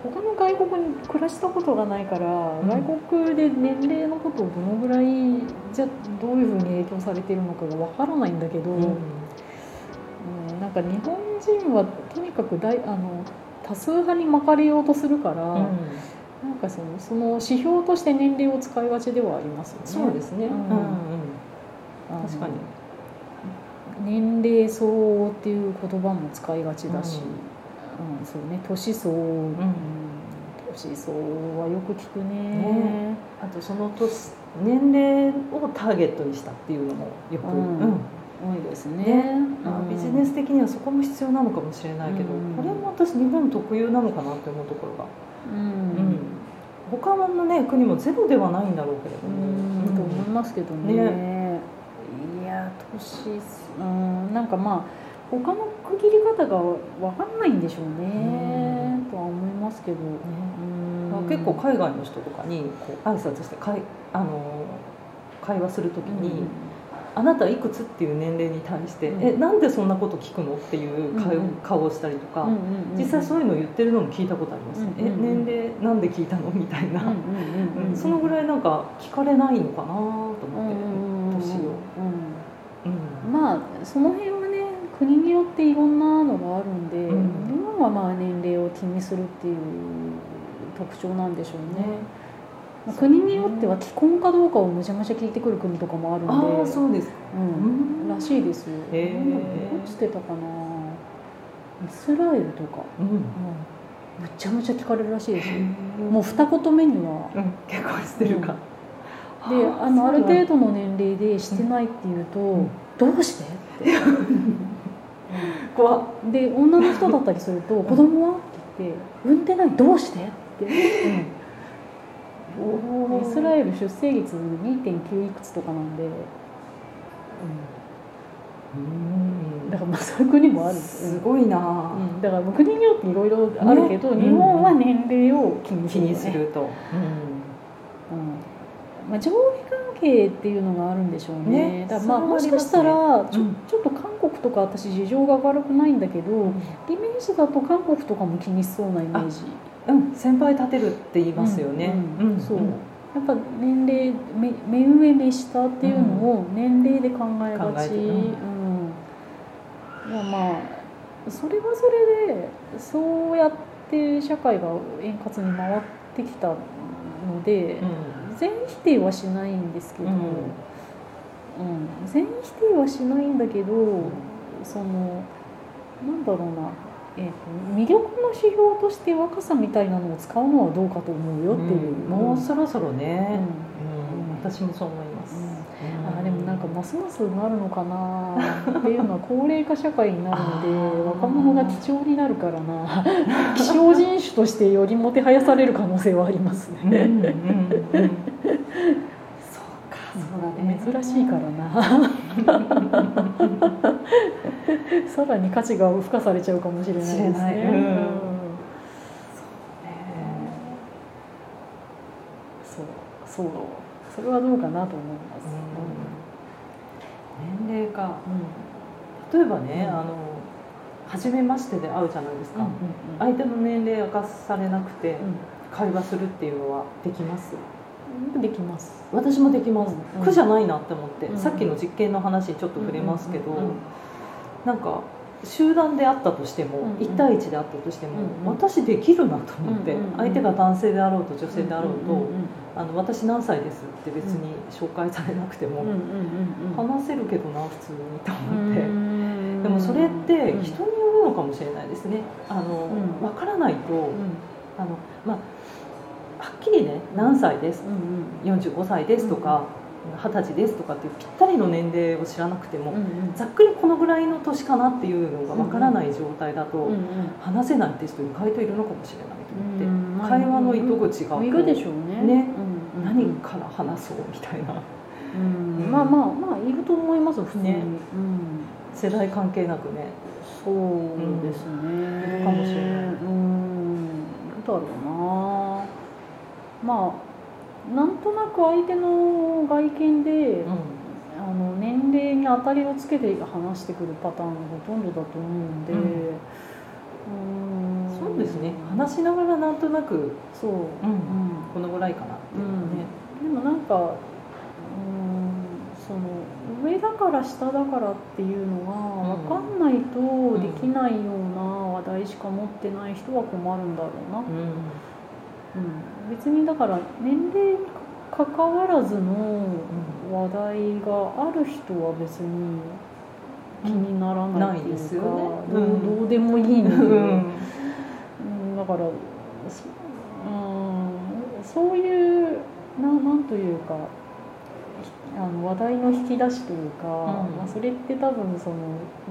[0.03, 2.67] 他の外国に暮らしたことがないから、ん。
[2.67, 5.07] 外国で年齢のことをどのぐらい
[5.73, 5.87] じゃ
[6.21, 8.97] どういうふうに影響されているのかがわからないんだけど、うん。
[10.61, 11.85] なんか日本人は
[12.15, 13.25] とにかく大あの
[13.63, 19.87] 多数派に巻かれようとするから、なんかそのその指標として年齢を使いがちではありますよね。
[19.87, 20.53] そうですね、うん。
[20.53, 22.55] うん確かに。
[24.05, 27.21] 年齢相応っていう言葉も使いがちだし、
[27.99, 28.61] うんそうね。
[28.67, 29.55] 年相応、うん。
[30.73, 32.35] 年相応はよく聞くね。
[32.35, 33.17] ね。
[33.43, 34.33] あとその年
[34.65, 37.79] 年齢をターゲットにしたっていうのもよく、うん。
[37.79, 38.01] うん。
[38.43, 39.05] 多いですね。
[39.05, 39.35] ね。
[39.89, 42.55] ビジネス的にはそこも必要なのかもしれないけど、うん。
[42.57, 45.05] これも私日本特有なのかなって思うところが、
[45.53, 46.43] うん。
[46.91, 49.97] 他のね国もゼロではないんだろうけれどうも、ん。
[49.97, 51.61] と思いますけどね。
[52.43, 53.41] いや年
[53.81, 54.35] うん。
[54.35, 55.02] なんかまあ
[55.39, 56.77] 他の区切り方が分
[57.17, 61.11] かんないんでしょうね、とは思いますけど、うん。
[61.11, 63.81] まあ結構海外の人とかにこう挨拶してかい
[64.13, 64.67] あの
[65.41, 66.45] 会話するときに、
[67.15, 69.23] あなたいくつっていう年齢に対して、うん。
[69.23, 72.47] えなんでそんなこと聞くのっていう顔,、顔をしたりとか、
[72.99, 75.41] 実際そういうのを言ってるのも聞いたことあります、うんうんうん。
[75.41, 76.51] え年齢なんで聞いたの？
[76.51, 77.01] みたいな、
[77.95, 80.05] そのぐらいなんか聞かれないのかなとうん
[80.59, 81.73] 思って、年を、
[82.85, 82.89] う
[83.31, 83.33] ん。
[83.33, 84.42] まあその辺
[85.03, 87.49] 国によっていろんなのがあるんで、うん。
[87.49, 89.57] 日本はまあ年齢を気にするっていう
[90.79, 91.87] 特徴なんでしょうね。
[92.87, 96.33] まあ国によっては既婚かどうかをむちゃむちゃ聞いてくる国とかもあるんで。
[96.33, 98.79] ああそうですうん、らしいですよ。
[98.93, 100.39] へえどうしてたかな。
[101.85, 103.07] イスラエルとか、うん。
[103.07, 103.25] うん、む
[104.39, 105.55] ちゃむちゃ聞かれるらしいですよ。
[106.11, 107.29] もう二言目には。
[107.35, 107.53] うん。
[107.67, 108.55] 結婚してるか、
[109.49, 112.69] であのある程度度の年齢でしてないっていうと、ん。
[112.99, 113.47] どうしてっ
[113.85, 113.91] て、
[115.77, 118.41] 怖で女の人だったりすると「子供は?」っ
[118.77, 119.45] て言って「産ん。
[119.45, 120.65] でないどうして?」って、
[122.59, 126.05] うん、イスラエル出生率2.9いくつとかなんで、
[128.75, 130.75] うん、だからまあそういう国もある。
[130.77, 132.23] すごいな、うん。
[132.23, 134.23] だから国によっていろいろあるけど、ね。
[134.23, 136.69] 日本は年齢を気にする、気にす、ると、うん
[139.09, 139.37] まあ、上下
[139.71, 141.81] 関係っていうのがあるんでしょうね。
[141.81, 141.87] ね。
[141.89, 142.93] だまあもしかしたら
[143.31, 143.57] ちょ,、うん。
[143.69, 146.31] ちょっと韓国とか私事情が悪くないんだけど、
[146.89, 149.43] イメージだと韓国とかも気にしそうなイメージ。
[149.89, 152.41] うん、先輩立てるって言いますよね、うんうん。
[152.41, 152.59] そう。
[152.59, 158.93] やっぱ年齢目目上目下っていうのを年齢で考えがち、うん。
[160.11, 160.55] いやまあ
[161.29, 163.53] それはそれでそうやっ
[163.91, 164.69] て社会が
[165.01, 165.81] 円滑に回っ
[166.17, 166.57] てきたの
[167.45, 170.17] で、うん全否定はしないんですけど、うん。
[170.17, 170.23] うん。
[172.07, 173.73] 全否定はしないんだけど
[174.65, 175.23] その
[176.05, 176.71] なんだろうな、
[177.17, 177.33] えーと
[177.77, 182.11] 魅力の指標として若さみたいなのを使うのはどうかと思うよっていう、うん。
[182.11, 183.39] もうそろそろうんね、うん。
[183.39, 184.51] うん。
[184.51, 185.07] 私もそう思い
[186.23, 188.37] でもなんかますますなるのかな
[188.79, 190.69] っていうのは高齢化社会になるので
[191.09, 193.05] 若者が貴重になるからな
[193.57, 198.11] 希少人種としてよりもてはやされる可能性はありますうんうんね、うんうん。
[199.51, 200.81] そうかそうだね。
[200.85, 201.83] 珍しいからな。
[205.09, 207.33] さらに価値が付加されちゃうかもしれないですね、
[207.67, 207.75] うん。
[207.77, 208.33] うん
[212.65, 212.87] そう
[213.27, 213.47] そう。
[214.15, 215.47] それはどうかなと思います、
[217.67, 218.19] 年齢か。
[219.33, 219.41] うん。
[219.41, 219.99] 例えばね、うん。
[219.99, 220.17] あの
[221.09, 222.69] 初めましてで会うじゃないですか、うん
[223.19, 225.17] 相手の年齢明かされなくてうん。
[225.77, 227.55] 会話するっていうのはできます？
[228.35, 229.03] うんできます。
[229.13, 230.25] 私もできます、うん。
[230.25, 231.39] 苦じゃないなって思って、うん。
[231.39, 233.73] さっきの実験の話にちょっと触れますけど、うんうんうん。
[234.67, 235.03] なんか
[235.45, 236.97] 集団であったとしても、うんうん。
[236.99, 238.57] 1対1であったとしても、うんうん。
[238.57, 242.27] 私できるなと思って、うんうんうん相手が男性であろうと女性であろうと、うんうん
[242.75, 245.85] あの私何歳ですって別に紹介されなくても、
[246.75, 249.63] 話せるけどな普通にとう思って、ん。
[249.63, 252.23] でもそれってうん人によるのかもしれないですね。
[252.49, 253.21] あの、うん。
[253.21, 254.11] 分からないと、うん。
[254.79, 255.37] あのまあ
[256.43, 257.83] はっきりね何歳です？
[257.87, 258.59] うんうん。
[258.59, 259.67] 45歳ですとか
[260.17, 263.35] 二十歳ですとかっていうぴったりの年齢を知らなくても、うんうん。
[263.35, 267.01] ざっくりこのぐらいの年かなっていうのが分からない状態だと、うんうん。
[267.41, 272.23] 話せないって人意外といるのかもしれないと思って、会話の糸口がこういるでしょうね。
[272.23, 272.49] ね
[273.05, 274.83] 何から話そうみたいな。
[275.35, 275.91] うん。
[275.91, 277.83] まあまあまあいると思います普通に、ね。
[278.15, 278.61] うん。
[278.95, 280.07] 世代関係なくね。
[280.65, 283.05] そうですね、いるかもしれない。
[283.15, 284.25] うん。
[284.47, 285.85] いるだろうな。
[286.85, 287.32] まあ
[287.95, 290.65] なんとなく相手の外見で、
[291.39, 295.99] あの年齢に当たりをつけて話してくるパターンがほとんどだと思うんで、うん。
[295.99, 296.03] う
[298.17, 298.19] ん。
[298.19, 298.75] そうですね。
[298.89, 300.79] 話しながらなんとなくそう、うん。
[301.75, 302.87] このぐらいかなっていうのはね、
[303.43, 304.09] でもなんかうん
[306.07, 306.21] その
[306.85, 308.93] 上だから下だからっていうのが
[309.37, 311.23] 分かんないとできないよう
[311.57, 314.45] な話題しか持ってない人は困るんだろうな、うん、
[316.33, 317.87] 別にだから年齢に
[318.31, 319.67] かかわらずの
[320.33, 322.81] 話題がある人は別に
[323.85, 325.29] 気にならないっていうか、ないですよね。
[325.73, 326.19] どううん。
[326.19, 327.53] どうでもいいので、うん。
[328.41, 329.85] うんだからそ,、
[330.47, 330.51] う
[331.61, 332.59] ん、そういう
[333.01, 333.95] ななんというか
[335.03, 337.57] ひあの話題の引き出しというか、うん。
[337.57, 338.77] まあ、それって多分その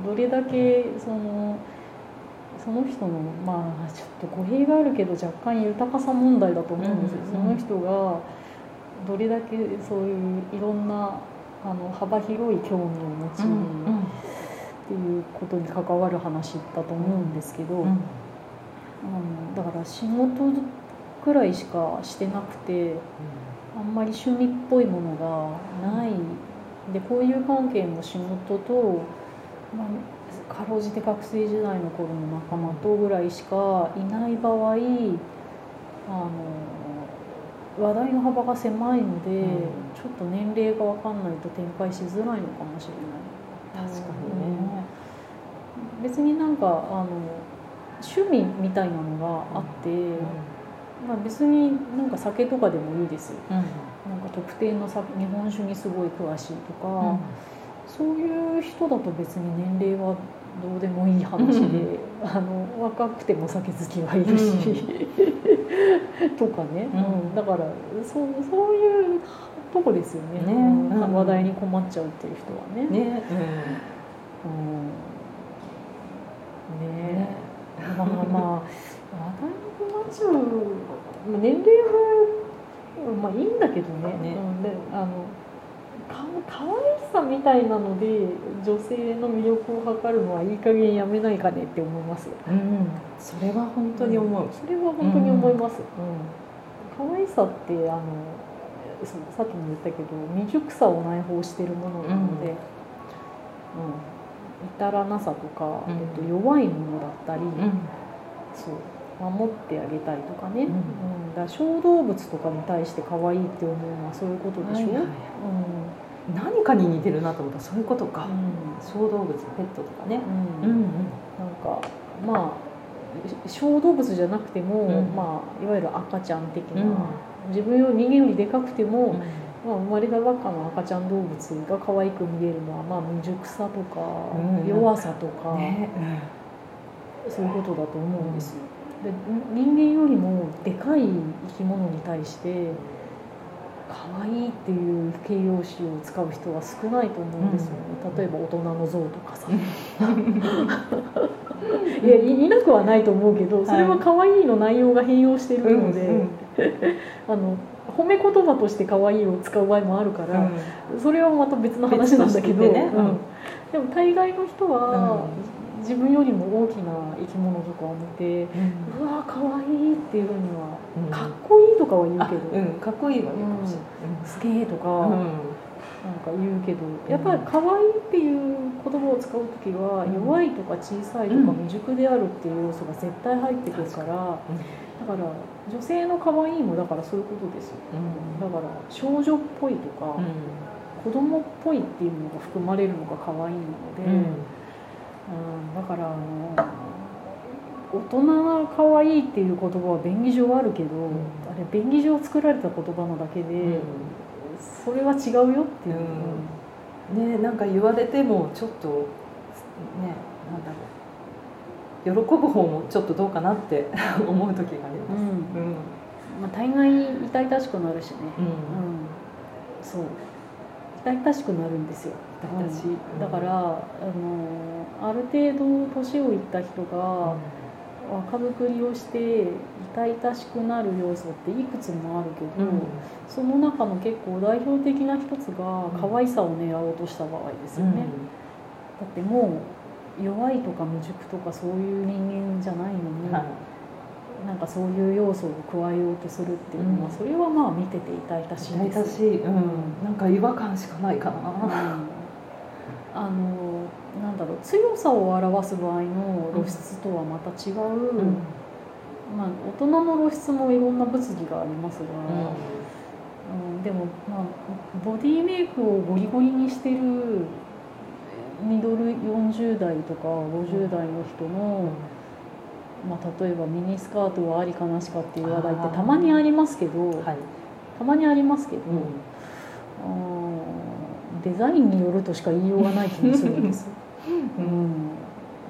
[0.06, 1.58] どれだけその
[2.63, 8.19] その人のまあちょっと語弊があるけど若干豊かさ問題だと思うんですよ、うんうんその人が
[9.08, 11.19] どれだけそういういろんな
[11.63, 13.43] あの幅広い興味を持ち、っ
[14.88, 17.88] ていうことに関わる話だと思うんですけど、うん。
[17.88, 20.52] あのだから仕事
[21.24, 22.95] くらいしかしてなくて
[23.76, 25.15] あんまり趣味っぽいもの
[25.82, 26.12] がない。
[26.93, 29.02] でこういう関係の仕事と、
[29.76, 29.88] まあ、
[30.54, 34.74] かろうじて学生時代の頃の仲間とぐらいしかいない場合
[36.08, 36.30] あの
[37.80, 39.48] 話題の幅が狭いので、うん。
[39.96, 43.88] ちょっと年齢が分かんないと展開しづらいのかもしれない。
[43.90, 44.84] 確かにね、
[46.04, 47.08] 別になんかあの
[48.02, 49.18] 趣味みたいなの
[49.54, 49.90] があって、
[51.08, 53.30] まあ、別になんか酒とかでもいいです。
[53.30, 53.56] ようん。
[53.56, 57.18] なんか特定の酒日本酒にすごい詳しいとか、
[57.88, 60.18] そういう人だと別に年齢は
[60.60, 65.00] どうでもいい話で、あの若くても酒好きはいるし、
[66.38, 67.30] とかね、うん。
[67.30, 67.36] うん。
[67.36, 67.66] だから
[68.04, 69.20] そうそういう
[69.72, 70.42] とこですよね。
[71.14, 72.90] 話題に困っちゃうっていう人はね。
[72.90, 73.24] ね。
[74.46, 74.90] うん。
[76.88, 77.14] ね。
[77.14, 77.38] ね
[77.98, 79.56] まあまあ話題に
[79.92, 80.34] 困っちゃう
[81.32, 81.92] まあ年齢は
[83.22, 84.18] まあいいんだけどね。
[84.22, 84.36] ね。
[84.36, 85.08] うん、であの
[86.08, 88.28] か可愛さみたいなので
[88.63, 92.28] 女性の魅力を測るのはいい加減やめないかねって思います。
[92.28, 92.88] ようんうん。
[93.19, 97.08] それは本当に思う、それは本当に思います、うん。
[97.10, 98.02] 可愛さってあの
[99.04, 102.56] そのさっきも言ったけど未熟さを内包しているものなので、うん。
[104.78, 105.97] 至らなさとか、うん。
[105.97, 107.52] えっと、弱いものだったり、うん。
[108.54, 108.76] そう。
[109.19, 110.74] 守ってあげたりとかね、うん。
[110.74, 110.76] う
[111.32, 111.36] ん。
[111.36, 115.06] だ小動物とかに対して可愛いって思うのはそういうことでしょ、はいはい
[116.36, 118.86] 何かに似てるなと思ったらそういうことか、うん。
[118.86, 120.20] 小動物ペットとかね。
[120.64, 120.70] うん。
[120.70, 120.82] うん
[121.40, 121.82] なんか
[122.26, 122.72] まあ
[123.48, 125.16] 小動物じゃなくても、うん。
[125.16, 126.96] まあ、いわゆる赤ちゃん的な、うん。
[127.50, 129.20] 自分より人間よりでかくても、うん。
[129.70, 131.38] まあ、生まれたばっかの赤ちゃん動物
[131.70, 134.02] が可愛く見えるのは、まあ、未熟さとか、
[134.36, 135.90] うん弱さとか、ね
[137.30, 138.62] そういうことだと思うんですよ。
[139.04, 139.12] で
[139.54, 142.72] 人間よりもでかい生き物に対して
[143.92, 147.78] 可愛いっていう形容詞を使う人は少ないと思うんですよね、
[148.18, 149.48] 例えば大人の像とかさ。
[152.04, 156.30] いやいいなくはないと思うけどそれは可愛いの内容が変容しているので、うんうん
[157.30, 157.56] あの
[157.98, 160.50] 褒め言葉として可愛いを使う場合もあるから、
[160.98, 162.92] それはまた別の話なんだけど、ね。
[162.94, 163.18] うん。
[163.72, 169.02] でも大概の人は、うん自分よりも大きな生き物とかを見てうん。
[169.02, 171.12] うわ可愛いっていうふうには、うん。
[171.12, 173.80] かっこいいとかは言うあけど、うんかっこいいわねうんかもしれ
[174.26, 175.20] すげえとか、ない
[176.02, 176.80] なんか言うけど。
[177.10, 180.13] やっぱり可愛いっていう言葉を使う時は、うん。
[180.13, 181.67] 弱いとか小さいとかうん。
[181.67, 185.34] 未熟であるっていう要素が絶対入ってくるから、だから
[185.72, 187.76] 女性の可愛いもだからそういうことですよ。
[188.39, 190.17] だから少女っぽいとか、
[191.04, 193.62] 子供っぽいっていうのが含まれるのが可愛いの
[193.98, 194.06] で、
[195.32, 196.56] うんだからあの
[197.94, 200.89] 大人な可愛いっていう言葉は便宜上あるけど、
[201.50, 203.80] あれ便宜上作られた言葉なだけで、
[204.86, 208.96] それは違うよっていう、ねなんか言われてもちょっとね
[210.50, 211.02] なんだろう。
[212.04, 213.86] 喜ぶ方もちょっとどうかなって
[214.28, 215.22] 思う時があります。
[215.22, 215.28] うん。
[215.28, 215.76] うん。
[216.41, 216.89] まあ、大概
[217.26, 218.46] 痛々しくなるしね、うん。
[218.46, 218.52] うん。
[219.84, 220.02] そう
[221.04, 223.20] 痛々しくなるんですよ痛々しいうん。
[223.20, 227.36] だから、あのある程度年をいった人が
[228.12, 229.48] 若作りをして
[229.94, 232.70] 痛々しくなる要素っていくつもあるけど、
[233.28, 238.06] その中の結構代表的な一つが可愛さを狙おうとした場合ですよね、
[239.00, 239.62] だっても
[240.20, 243.71] う弱いとか未熟とかそういう人間じゃないのに、はい
[244.46, 247.16] なんかそういう要素を加えようとするっていうのは、うん。
[247.16, 249.54] それはまあ見てて痛々しい痛です々しい、うん、
[250.04, 251.98] なんか違和感しかないかな。
[253.14, 253.90] あの
[254.22, 257.76] なんだろう強さを表す場合の露出とはまた違う、
[259.36, 262.06] まあ、大人の露出もいろんな物議がありますが、
[263.54, 263.84] うん。
[263.84, 264.46] でも、まあ、
[265.04, 266.98] ボディメイクをゴリゴリにしてる
[268.62, 271.90] ミドル40代とか50代の人の、
[273.08, 277.38] まあ、例えばミニスカートはありかなしかっていう話題ってたまにありますけど、はい、
[277.98, 278.98] たまにありますけど、うん。
[280.04, 280.82] あー
[281.44, 283.88] デザインによるとしか言いようがない気もするんです。
[284.58, 285.12] うん。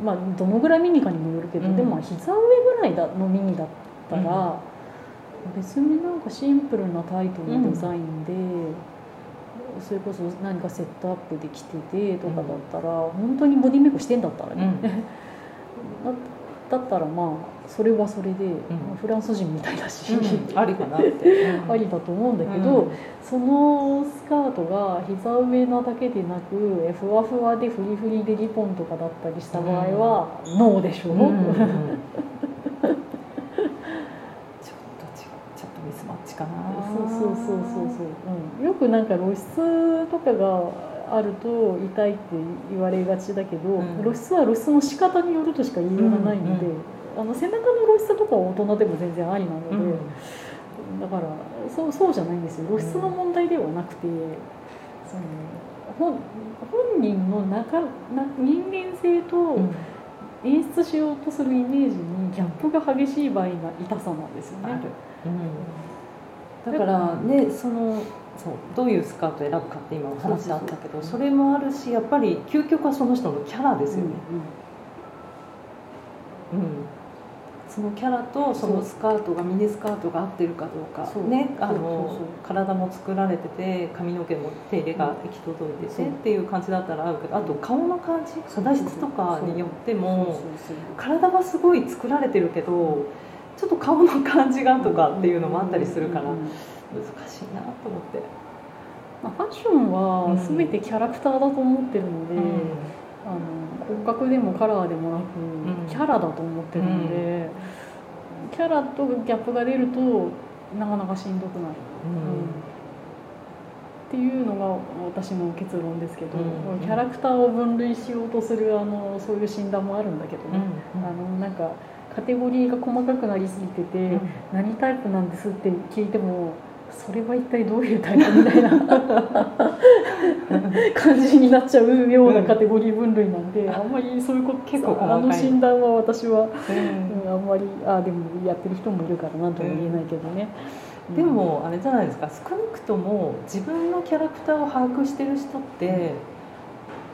[0.03, 1.75] まあ、どのぐらいミニかにもよるけど、うん。
[1.75, 3.67] でもまあ膝上ぐらいだのミニだっ
[4.09, 4.55] たら、
[5.55, 8.33] 別になんかシンプルなタイトなデザインで、
[9.79, 16.13] それこそ何かセットアップできててとかだったら、本当にボディメイクしてんだったらね、うん
[16.71, 17.31] だだったらまあ
[17.67, 18.55] それはそれで、
[18.99, 20.17] フランス人みたいだし、
[20.55, 21.51] ありかなって。
[21.69, 22.87] ありだと思うんだけど、
[23.21, 31.31] そのスカートが膝上なだけでなくえふわふわでフリフリでリボンとかだったりした場合は、ノーでしょ、うんうんうん。
[31.39, 32.95] ちょっと違う
[35.55, 36.49] ちょっとミスマッチかな。
[36.91, 37.41] そうそうそうそうそ
[38.03, 38.07] う、
[38.59, 42.19] うん、よくなんか露出とかがあると痛いって
[42.69, 44.01] 言われがちだけど、うん。
[44.01, 46.71] 露出は露出の仕方によるとしか言いようがないので、うん。
[46.71, 46.81] うん
[47.13, 47.63] あの背中の
[47.97, 49.79] 露出とかは大人でも全然ありなので、う
[50.95, 50.99] ん。
[51.01, 51.23] だから
[51.75, 52.67] そうそうじゃないんですよ。
[52.67, 54.07] 露出の問題ではなくて、
[55.09, 55.23] その
[55.99, 56.19] 本
[56.71, 57.87] 本人の中な
[58.37, 59.75] 人間性とうん。
[60.43, 64.79] 演出しようとするイメージにギャップが激しい場合が痛さなんですよね。
[66.65, 68.01] うん、だからねその
[68.43, 74.11] そうどういうスカートを選ぶかって今お話あったけどそれもあるしやっぱり究極はその人のキャラですよね、
[76.53, 76.61] うん
[77.73, 81.09] そのキャラとそのスカートがミニスカートが合ってるかどうか。
[81.29, 90.41] ねあの体も作られてて髪の毛も手入れが行き届いててっていう感じだったら合うけどあと顔の感じ肌質とかによっても
[90.97, 93.05] 体はすごい作られてるけど
[93.55, 96.49] ちょっと顔の感じがとかっていうのもあったりするからうん
[96.93, 98.21] 難しいなと思って。
[99.23, 102.35] まあ、ファッションは全てキャラクターだと思ってるので、
[103.23, 103.39] あの
[103.87, 105.87] 骨格でもカラーでもなく、ん。
[105.87, 107.49] キャラだと思ってるので、
[108.51, 109.99] キャラとギャップが出ると
[110.77, 111.75] なかなかしんどくなる、
[112.05, 112.49] うん。
[114.07, 114.65] っていうのが
[115.05, 116.79] 私の結論ですけど、うん。
[116.79, 120.59] キャラクターを分類しようとするあのそういう診断もあるんだけどね、
[120.95, 121.05] うん。
[121.05, 121.71] あのなんか
[122.15, 124.19] カテゴリーが細かくなりすぎてて、
[124.51, 126.53] 何タイプなんですって聞いても
[126.91, 128.69] それは一体どういうタイプみたいな
[130.93, 136.47] 感じになっちゃうようなカテゴリー分類なんで、あんまりそういうこと結構あの診断は私は、うん。
[136.47, 136.51] うん
[137.31, 140.49] あんまりあでもやってる人もいるからなんとも言えないけどね、
[141.09, 141.15] うん。
[141.15, 142.29] でもあれじゃないですか。
[142.49, 146.13] 少なくとも自分のキャラクターを把握してる人って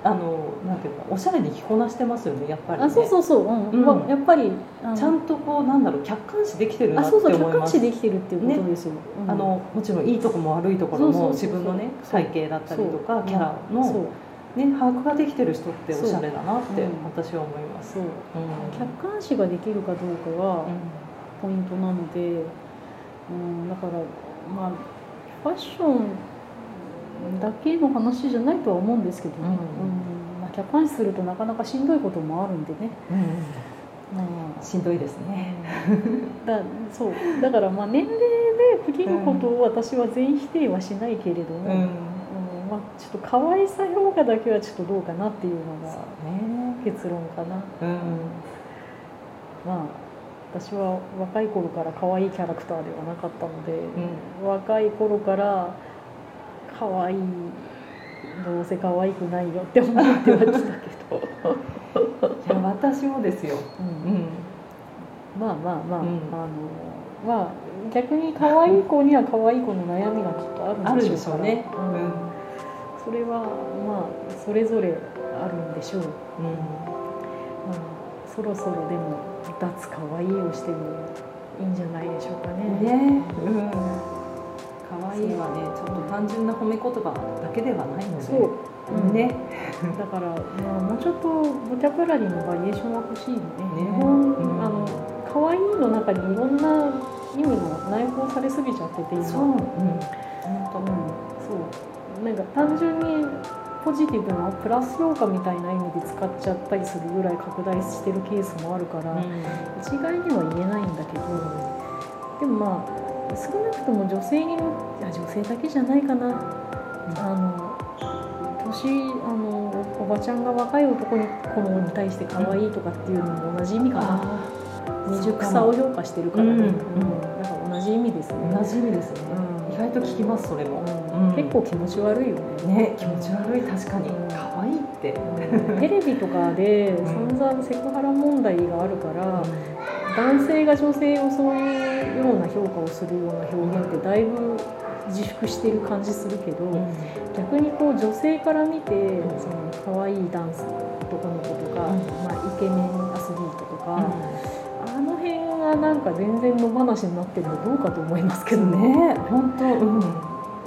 [0.04, 3.70] あのなんていうかおしゃれに着こなしてますよねやっぱり、ね、あそうそうそう、うん。
[3.72, 3.86] うん。
[3.86, 4.52] まあやっぱり
[4.96, 7.54] ちゃんとこうなんだろう客観視できてるなってあそうそう思います。
[7.54, 9.32] 客観視できてるっていうことですよ、うん。
[9.32, 13.82] あのもちろんいいとこも悪いところも自分のね体型だったりとかキャラの、
[14.56, 16.90] ね、把握ができてる人っておしゃれだなってうん。
[17.04, 17.94] 私は思います。
[17.94, 18.04] そう。
[18.04, 18.10] うん。
[18.78, 20.66] 客観視ができるかどうかが
[21.42, 22.44] ポイントなので、
[23.30, 23.94] うん、だから
[24.56, 24.72] まあ
[25.44, 26.06] ファッション
[27.42, 29.54] だけの話じゃないとは思うんですけどね、うん。
[29.54, 29.58] うん。
[30.42, 34.24] まあ、客観視するとなかなかしんどいこともあるんでね、うんま
[34.60, 34.64] あ。
[34.64, 35.54] しんどいですね。
[36.46, 37.12] だそう。
[37.42, 38.26] だからまあ年齢で
[38.86, 41.72] 区切ることを私は全否定はしないけれども、うん。
[41.72, 41.90] うん。
[42.70, 45.94] まあ、ちょっと可愛さ評価だけはちょっとどうかなっていうのが
[46.26, 46.68] ね。
[46.84, 47.64] 結論かな。
[47.82, 47.98] うん。
[49.66, 50.08] まあ
[50.54, 53.80] 私は若い頃から可愛いキャラクターではなかったので、
[54.44, 55.76] 若い頃から
[56.78, 57.18] 可愛い
[58.46, 60.58] どうせ可愛くないよって思ってはきたけ
[61.10, 61.18] ど、
[62.46, 63.56] いや私もですよ。
[63.80, 64.12] うん。
[64.12, 64.28] うん。
[65.40, 66.06] まあまあまあ、うん。
[66.06, 66.48] あの
[67.26, 67.48] まあ
[67.94, 71.66] 逆に可愛い子には可愛い子の悩みがきっとああるるんでしょうね。
[71.76, 71.94] うん。
[71.94, 72.12] うん。
[73.04, 73.44] それはまあ
[74.46, 74.94] それぞれ
[75.44, 76.08] あるんでしょう、ま
[77.72, 77.78] あ、
[78.28, 79.18] そろそろでも
[79.60, 80.78] 脱可愛いをしても
[81.60, 82.80] いいんじゃないでしょうかね。
[82.82, 83.50] ね、う
[84.14, 84.17] ん。
[84.90, 88.24] 可愛いはね、ちょっと単純な褒め言葉だけではないので。
[88.24, 88.52] そう、
[88.96, 89.36] うんね。
[90.00, 93.84] だから、まあ、もうちょっとボキャブラリーのバリエーションが欲しいよね。
[93.84, 94.86] ね日本、うんあの
[95.28, 96.90] 可愛いの中にいろんな
[97.36, 99.24] 意味が内包されすぎちゃってて今。
[99.26, 99.42] そう。
[99.44, 99.52] うん。
[99.52, 99.58] うん
[100.72, 100.86] 本
[101.44, 101.54] そ
[102.22, 102.26] う。
[102.26, 103.26] なんか単純に
[103.84, 109.16] ポジティブなプラス評価みたいな意味で使っちゃったりするぐらい拡大してるケースもあるから、
[109.84, 109.96] 当。
[109.96, 111.24] 一概には言えないんだけど、
[112.40, 116.28] でもまあ少なくとも女性にもいや女性だけじゃないかな。
[117.18, 117.78] あの
[118.72, 118.88] 年
[119.24, 119.68] あの
[120.00, 124.50] おばちゃんが若い男に子供に対して可愛いとかっていうのも同じ意味かな、あ
[125.08, 128.36] 未熟さを評価してるからね、うんうんだから同じ意味ですね。
[128.54, 129.20] あ、同じ意味ですね。
[129.70, 129.74] うん。
[129.74, 130.84] 意外と聞きますそれも。
[131.14, 131.30] うん。
[131.30, 131.36] うん。
[131.36, 132.74] 結構気持ち悪いよね。
[132.74, 134.10] ね、気持ち悪い確かに。
[134.10, 134.28] うん。
[134.28, 135.14] 可愛いって。
[135.80, 139.44] テレビとかで 散々セクハラ問題があるから、
[140.16, 144.58] 男性が女性をそういうような評価をするような表現ってだいぶ
[145.08, 146.72] 自粛してる感じするけど、
[147.36, 148.92] 逆にこう女性から見て、
[149.40, 150.64] その可愛いダンス
[151.08, 152.00] 男の子とか、うん。
[152.24, 154.12] まあ、イケメンアスリートとか、
[154.86, 159.14] あの辺がなんか全然野放しになってるのどうかと思いますけどね。
[159.14, 160.00] ね、本当、うん、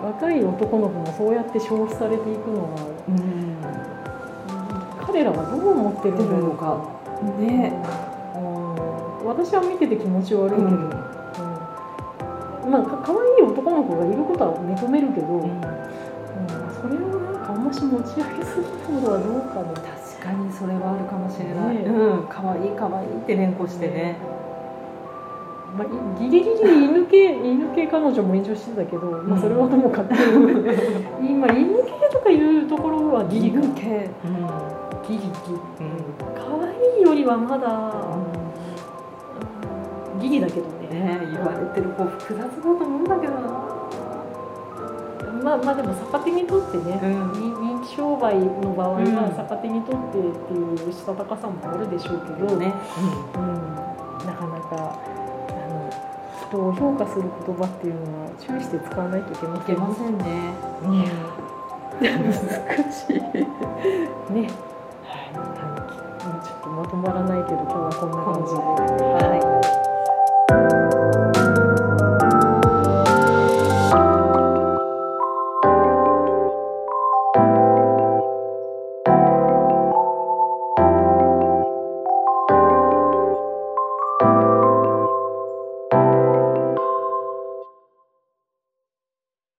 [0.05, 3.57] 若い男の子もそうやって消費されていくのはうん、
[5.07, 6.79] 彼らはどう思ってるののか、
[7.38, 7.72] ね、
[8.37, 8.38] う
[9.24, 9.26] ん。
[9.26, 11.19] 私は見てて気持ち悪いけど、ううんん
[12.70, 15.61] まあか可愛い男の子がいることは認めるけど、うん。
[16.70, 19.74] それをなんかあんまし持ち上げすぎるのはどうかな。
[19.74, 21.76] 確かにそれはあるかもしれない。
[21.76, 24.16] ねうん、可愛い可愛いって連呼してね。
[25.76, 30.14] まあ、ギリギリ犬系犬系彼女も炎上してたけど、まあ、それはともかく
[31.22, 34.11] 今犬系とかいうところはギリか犬系、
[35.07, 35.55] ギリギリ。
[35.55, 36.01] うん、
[36.34, 37.92] 可愛いよりはまだ、
[40.20, 43.40] ギリだけどね言われてるこう複雑だと思うんだけどな。
[45.42, 55.00] まあまあでも逆手にとってね、うん、人気商売の場合は逆手にとってっていうしたたかさもあるでしょうけど、うん、うん、なかなか
[55.48, 55.90] あの
[56.46, 60.18] 人を評価する言葉っていうのは注意して使わないといけませんいけません。
[60.18, 60.52] ね。
[62.00, 62.32] 難
[62.92, 63.14] しい。
[64.32, 64.48] ね、
[65.04, 68.60] はい、ちょっとまとまらないけど今日はこんな感じで。
[68.60, 69.59] はい。